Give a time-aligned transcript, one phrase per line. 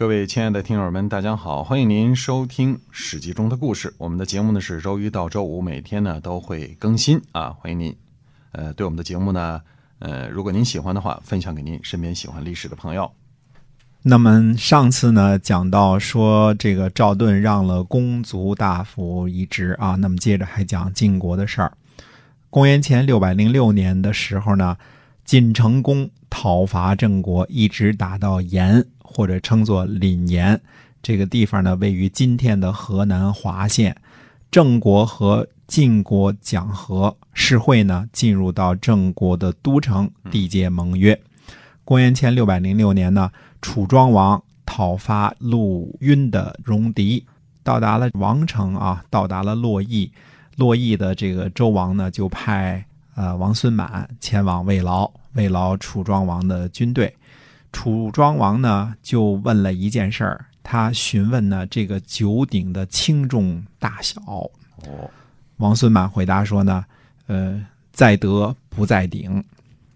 [0.00, 3.92] 各位亲爱的听友们，大家好，欢迎您收听《史记》中的故事。
[3.98, 7.94] 我们的节目呢是周一到周五每天呢都会更新啊，欢迎您。
[8.52, 9.60] 呃，对我们的节目呢，
[9.98, 13.12] 呃，如果您喜欢的话，分享给您身边喜欢历史的朋友。
[14.00, 21.76] 那么上次呢讲到说这个赵盾让了公族大夫一职啊，那么接着还讲晋国的事儿。
[22.48, 24.78] 公元前六百零六年的时候呢，
[25.26, 30.58] 晋成公讨伐郑国，一直打到延，或者称作临延
[31.02, 33.96] 这个地方呢，位于今天的河南滑县。
[34.52, 41.20] 郑国和晋国讲和，世会呢进入到郑国的都城，缔结盟约。
[41.84, 47.24] 公元前六百零六年呢，楚庄王讨伐陆晕的戎狄，
[47.62, 50.10] 到达了王城啊，到达了洛邑。
[50.56, 52.84] 洛邑的这个周王呢，就派
[53.14, 57.12] 呃王孙满前往慰劳慰劳楚庄王的军队。
[57.72, 64.20] 楚庄王呢，就问了一件事儿，他询问呢这个九鼎的轻重大小。
[64.26, 65.10] 哦，
[65.56, 66.84] 王孙满回答说呢，
[67.26, 69.42] 呃，在德不在鼎。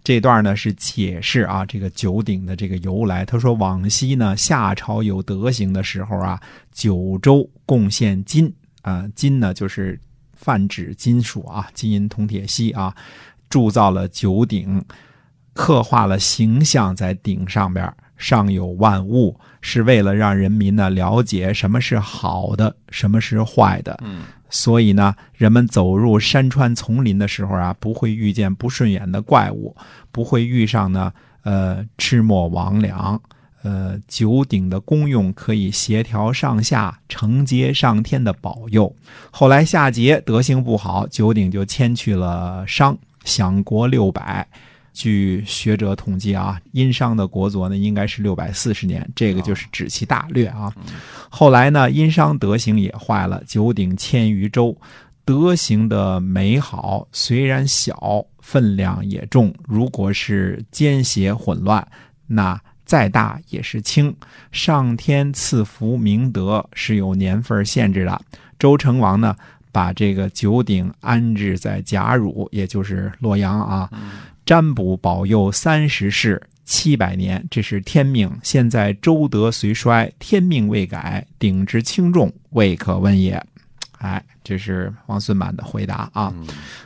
[0.03, 3.25] 这段呢是解释啊这个九鼎的这个由来。
[3.25, 6.41] 他说，往昔呢夏朝有德行的时候啊，
[6.73, 8.53] 九州贡献金
[8.83, 9.99] 啊，金呢就是。
[10.37, 12.95] 泛指金属啊，金银铜铁锡啊，
[13.49, 14.85] 铸造了九鼎，
[15.55, 23.99] 刻画了形象在鼎上边，上有万物，是为了让人民呢了解什么是好的，什么是坏的。
[24.03, 29.75] 嗯，所以呢，人们走入山川丛林的时候啊，不会遇见不顺眼的怪物，
[30.13, 31.13] 不会遇上呢
[31.45, 33.21] 呃魑魅魍魉。
[33.63, 38.95] 呃，九鼎的功用可以协调上下、承接上天的保佑。
[39.31, 44.47] 后来夏桀德行不好，九鼎就迁去了商，享国六百。
[44.95, 50.73] 据学者统计啊，殷商的国祚呢应该是六百四十年，这个就是指其大略啊。
[51.29, 54.75] 后来呢，殷商德行也坏了，九鼎迁于周，
[55.27, 59.53] 德行的美好虽然小，分量也重。
[59.69, 61.87] 如果是奸邪混乱，
[62.29, 62.59] 那。
[62.87, 64.15] 再大也是轻，
[64.53, 68.21] 上天赐福明德是有年份限制的。
[68.59, 69.35] 周成王呢，
[69.73, 73.91] 把这个九鼎安置在贾汝，也就是洛阳啊，
[74.45, 78.31] 占卜保佑三十世七百年，这是天命。
[78.43, 83.43] 现在周德虽衰，天命未改，鼎之轻重未可问也。
[83.99, 86.35] 哎，这是王孙满的回答啊。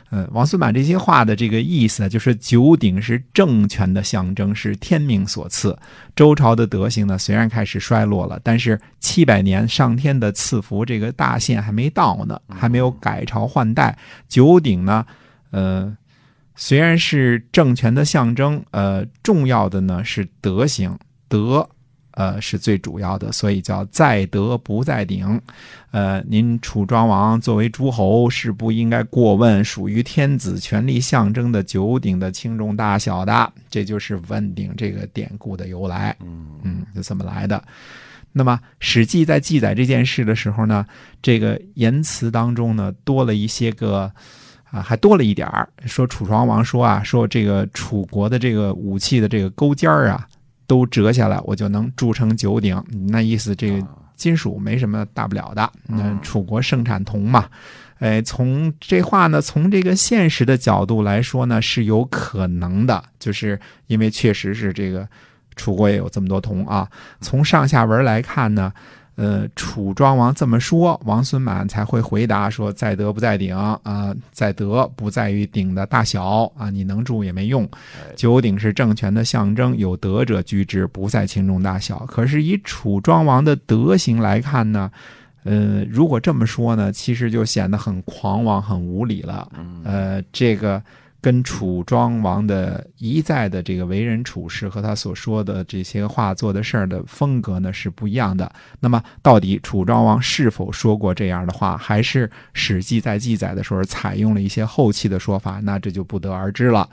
[0.09, 5.77] 嗯，王孙满这些话的这个意思，就是九鼎是政权的象征，是天命所赐。
[6.15, 13.97] 周朝的德行呢，虽然开始衰落了，但是七百年上天的赐福，这个大限还没到呢，还没有改朝换代。
[14.29, 15.05] 九鼎呢，
[15.51, 15.93] 呃，
[16.61, 20.99] 虽然是政权的象征，呃，重要的呢是德行，
[21.29, 21.67] 德。
[22.13, 25.39] 呃，是最主要的，所以叫在德不在鼎。
[25.91, 33.53] 呃，您楚庄王作为诸侯，是不应该过问属于天子权力象征的九鼎的轻重大小的。
[33.69, 36.13] 这就是问鼎这个典故的由来。
[36.19, 37.63] 嗯嗯，就这么来的。
[38.33, 40.85] 那么《史记》在记载这件事的时候呢，
[41.21, 44.11] 这个言辞当中呢，多了一些个
[44.71, 50.27] 啊，还多了一点儿，说楚庄王说啊，说这个楚国的这个武器的这个钩尖儿啊。
[50.67, 52.79] 都折下来，我就能铸成九鼎。
[53.07, 55.67] 那意思，这个金属没什么大不了的。
[55.87, 57.49] 那楚国盛产铜嘛，
[57.97, 65.09] 哎，从这话呢，从这个现实的角度来说呢，是有可能的，就是因为确实是这个
[65.55, 66.87] 楚国也有这么多铜啊。
[67.19, 68.71] 从上下文来看呢。
[69.21, 77.69] 呃，楚庄王这么说，王孙满才会回答说：“在德不在鼎啊，在德不在于鼎的大小啊，你能住也没用。
[78.15, 82.05] 九鼎是政权的象征，有德者居之，不在轻重大小。
[82.05, 84.89] 可是以楚庄王的德行来看呢，
[85.43, 89.51] 呃，如果这么说呢，其实就显得很狂妄、很无理了。
[89.83, 90.81] 呃，这个。”
[91.21, 98.51] 跟楚庄王的一再的这个为人处事和他所说的这些话做的事儿的风格呢是不一样的。
[98.79, 105.59] 那么，到底楚庄王是否说过这样的话，还是《史记》在记载的时候采用了一些后期的说法？
[105.63, 106.89] 那这就不得而知了。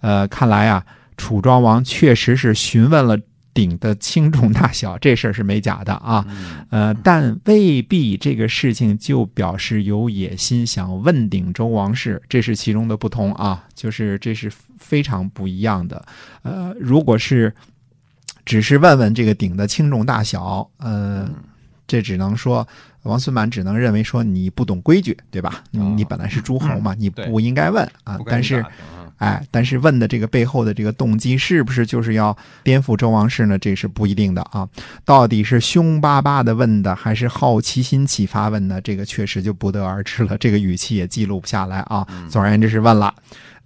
[0.00, 0.84] 呃，看来啊，
[1.16, 3.18] 楚庄王确实是询问了。
[3.58, 6.24] 鼎的轻重大小，这事儿是没假的啊，
[6.70, 16.06] 呃，但未必这个事情就表示有野心想问鼎周王室，这是其中的不同啊，就是这是非常不一样的。
[16.42, 17.52] 呃，如果是
[18.44, 21.28] 只是问问这个鼎的轻重大小，呃，
[21.88, 22.64] 这只能说
[23.02, 25.64] 王孙满只能认为说你不懂规矩，对吧？
[25.72, 28.16] 你本来是诸侯嘛，你不应该问啊。
[28.24, 28.64] 但是。
[29.18, 33.58] 哎，但是问的这个背后的这个动机是不是就是要颠覆周王室呢？
[33.58, 34.68] 这是不一定的啊。
[35.04, 38.80] 到底是凶巴巴的问的，还是好奇心启发问的？
[38.80, 40.38] 这个确实就不得而知了。
[40.38, 42.06] 这个语气也记录不下来啊。
[42.30, 43.14] 总而言之是问了，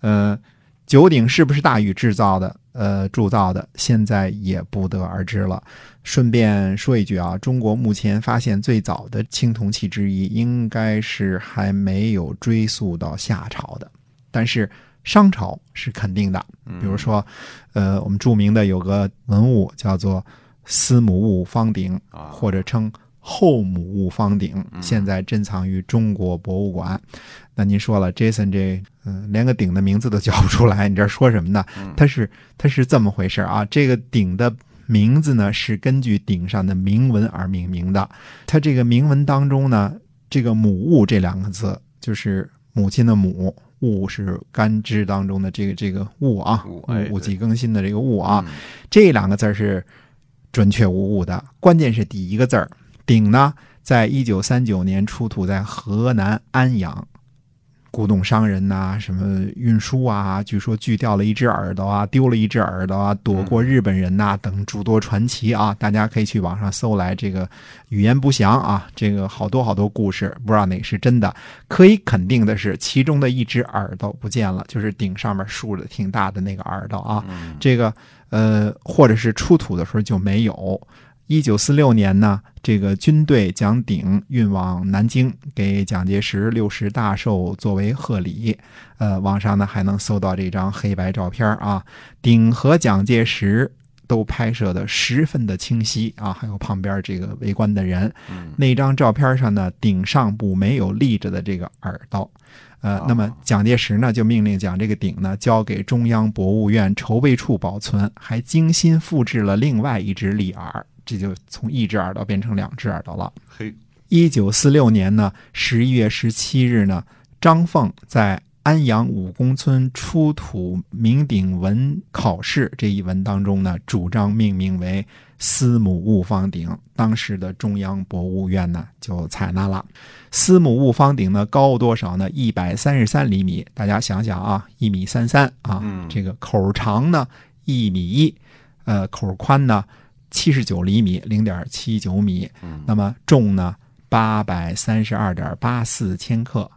[0.01, 0.39] 呃，
[0.87, 2.57] 九鼎是不是大禹制造的？
[2.73, 5.63] 呃，铸造的，现在也不得而知了。
[6.05, 13.91] 顺便说一句啊，中国目前发现最早的青铜器之一，应该是还没有追溯到夏朝的，
[14.31, 14.71] 但是
[15.05, 16.45] 商朝是肯定的。
[16.81, 17.25] 比如说，
[17.73, 20.25] 呃，我们著名的有个文物叫做
[20.65, 22.01] 司母戊方鼎，
[22.31, 27.01] 或者称后母戊方鼎，现在珍藏于中国博物馆。
[27.55, 31.65] 那您说了，Jason 这嗯，连个鼎的名字都叫不出来，你这说什么呢？
[31.97, 33.65] 它是它是这么回事啊？
[33.67, 34.55] 这个鼎的
[34.87, 38.09] 名字呢，是根据鼎上的铭文而命名的。
[38.47, 39.95] 它这个铭文当中呢，
[40.31, 46.65] 这个“母戊”这两个字，就是母亲的“母”，“戊”是干支当中的这个这个“戊”啊
[47.13, 48.43] ，“戊己更新”的这个“戊”啊，
[48.89, 49.85] 这两个字是
[50.51, 51.45] 准确无误的。
[51.61, 52.71] 关键是第一个字儿
[53.05, 53.53] “鼎”呢，
[53.83, 57.07] 在一九三九年出土在河南安阳。
[57.93, 60.43] 古董商人呐，什么运输啊？
[60.43, 65.77] 据说锯掉了一只耳朵啊，丢了一只耳朵啊，躲过日本人呐，等诸多传奇啊！
[65.79, 67.47] 大家可以去网上搜来，这个
[67.91, 71.33] 语言不详啊，这个好多好多故事，不知道哪个是真的。
[71.69, 77.23] 可以肯定的是，其中的一只耳朵不见了，就是顶上面竖着挺大的那个耳朵啊。
[77.61, 77.93] 这个
[78.31, 80.81] 呃，或者是出土的时候就没有。
[81.27, 88.59] 一九四六年呢，这个军队将鼎运往南京，给蒋介石六十大寿作为贺礼。
[88.99, 91.83] 呃，网上呢还能搜到这张黑白照片啊，
[92.21, 93.73] 鼎和蒋介石
[94.07, 98.13] 都拍摄的十分的清晰啊，还有旁边这个围观的人。
[98.57, 102.31] 那张照片上呢，鼎上部没有立着的这个耳朵。
[102.83, 110.85] 呃，那么蒋介石呢就命令将这个鼎呢交给中央博物院筹备处保存，还精心复制了另外一只立耳。
[111.05, 113.33] 这就从一只耳朵变成两只耳朵了。
[113.49, 113.75] 嘿，
[114.09, 117.05] 一九四六年呢，十一月十七日呢，
[117.41, 125.05] 张凤在安阳武公村出土明鼎文考试这一文当中呢，主张命名为
[125.39, 126.71] 司母戊方鼎。
[126.95, 129.85] 当时的中央博物院呢就采纳了。
[130.31, 132.31] 司母戊方鼎呢高多少呢？
[132.31, 133.67] 一百三十三厘米。
[133.75, 137.27] 大家想想啊，一米三三啊，这个口长呢
[137.65, 138.33] 一米一，
[138.85, 139.85] 呃，口宽呢。
[140.33, 142.51] 七十九厘米，零点七九米。
[142.85, 143.77] 那么重呢？
[144.09, 146.69] 八百三十二点八四千克。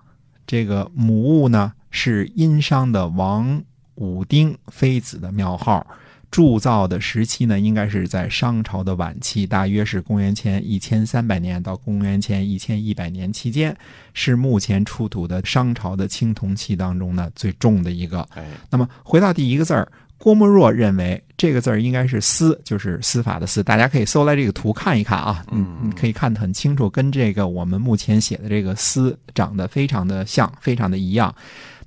[0.46, 3.63] 这个母物呢是殷商的王
[3.96, 5.88] 武丁妃子的庙号。
[6.31, 13.75] 铸造的时期呢应该是在商朝的晚期，大约是公元前一千三百年到公元前一千一百年期间，
[14.13, 18.28] 是目前出土的商朝的青铜器当中呢最重的一个。
[18.69, 19.90] 那么回到第一个字儿。
[20.18, 23.62] 郭沫若认为这个字儿应该是“司”，就是司法的“司”。
[23.64, 31.34] 大家可以搜来这个图看一看啊，嗯，可以看得很清楚，跟这个我们目前写的这个“司”长得非常的像，非常的一样。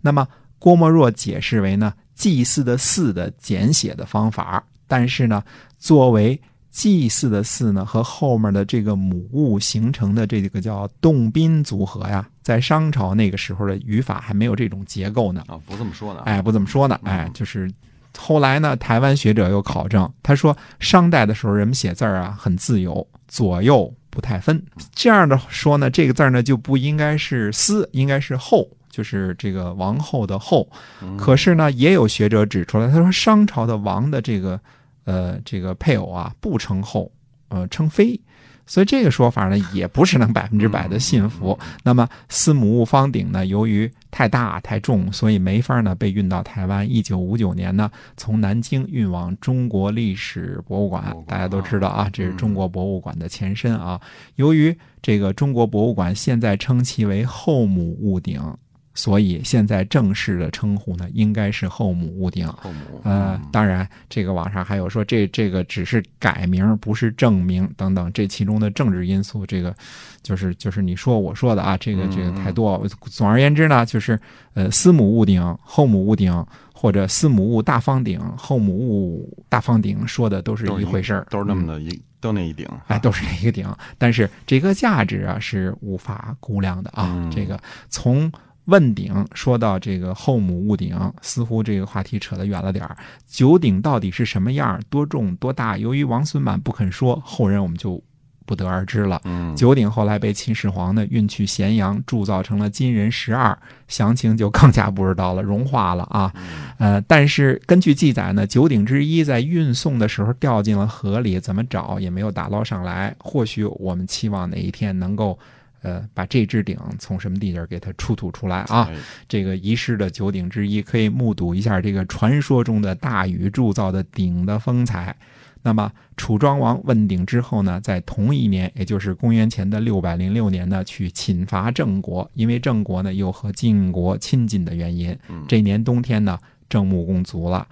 [0.01, 0.29] 那么
[0.59, 4.63] 郭沫若解释为呢，祭祀的“祀”的简写的方法。
[4.87, 5.43] 但是呢，
[5.79, 6.39] 作为
[6.71, 15.43] 祭祀的“祀”呢，和后面的这个母物形成的这个叫动宾组合呀，在商朝那个时候的语法还没有这种结构呢。
[15.49, 16.21] 啊，不这么说呢？
[16.27, 17.01] 哎，不这么说呢？
[17.03, 17.69] 哎，就是。
[18.21, 24.61] 后来呢，台湾学者又考证，他说商代的时候人们写字儿啊很自由，左右不太分。
[24.93, 30.69] 这样的说呢，这个字儿呢就不应该是“司”，应该是“后”，就是这个王后的“后”。
[31.17, 34.61] 可是呢，也有学者指出来，他说商朝的王的这个
[35.05, 37.11] 呃这个配偶啊不称后，
[37.49, 38.21] 呃称妃。
[38.67, 41.59] 所以这个说法呢，也不是能百分之百的信服。
[41.83, 46.89] 那么司母戊方鼎呢，由于太大太重，所以没法呢被运到台湾。
[46.91, 51.17] 一九五九年呢，从南京运往中国历史博物馆。
[51.27, 54.01] 大家都知道啊，这是中国博物馆的前身啊。
[54.37, 58.41] 由于这个中国博物馆现在称其为后母戊鼎。
[58.99, 62.49] 所以现在正式的称呼呢，应该是后母戊鼎。
[62.49, 69.73] 后母，呃，当然，这个网上还有说这这个只是改名，不是正名等等，这其中的政治因素，这个
[70.21, 72.85] 就是就是你说我说的啊，这个这个太多。
[73.03, 74.19] 总而言之呢，就是
[74.55, 83.73] 呃，司母戊鼎、后母戊鼎，或者司母戊大方鼎、后母戊大方鼎，说的都是一回事儿，都是那么的一都那一鼎，哎，都是那一个鼎。
[83.97, 87.31] 但是这个价值啊，是无法估量的啊。
[87.33, 87.57] 这个
[87.89, 88.29] 从
[88.69, 92.97] 问鼎说到这个后母戊鼎，似乎这个话题扯得远了点儿。
[93.27, 95.77] 九鼎到底是什么样、多重、多大？
[95.79, 98.03] 由于王孙满不肯说，后人我们就
[98.45, 99.21] 不得而知了。
[99.25, 103.59] 嗯，九鼎后来被秦始皇呢运去咸阳，铸造成了金人十二，
[103.89, 106.31] 详情就更加不知道了，融化了啊。
[106.79, 113.17] 呃，但是根据记载呢，九鼎之一在运送的时候掉进了河里，怎么找也没有打捞上来。
[113.19, 115.39] 或许我们期望哪一天能够，
[115.83, 118.89] 呃，把这只鼎从什么地界儿给它出土出来啊。
[118.91, 118.97] 哎
[119.29, 125.17] 这个遗失的九鼎之一，可以目睹一下这个传说中的大禹铸造的鼎的风采。
[125.61, 135.19] 那么，楚庄王问鼎之后呢，在同一年，也就是公元前的六百零六年呢，去侵伐郑国，因为郑国呢又和晋国亲近的原因，
[135.49, 137.67] 这年冬天呢，郑穆公卒了。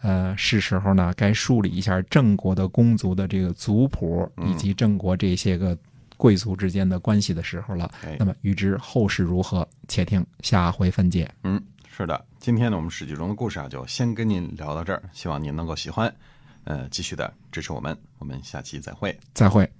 [0.00, 5.76] 呃，是时候呢，该梳理一下郑国的公族的这个族谱，以及郑国这些个
[6.16, 7.90] 贵族之间的关系的时候了。
[8.04, 11.30] 哎那么，预知后事如何，且听下回分解。
[11.42, 11.62] 嗯，
[11.94, 16.14] 是的，今天呢，我们史记中的故事啊，就先跟您聊到这儿，希望您能够喜欢，
[16.64, 19.18] 呃，继续的支持我们，我们下期再会。
[19.32, 19.70] 再会。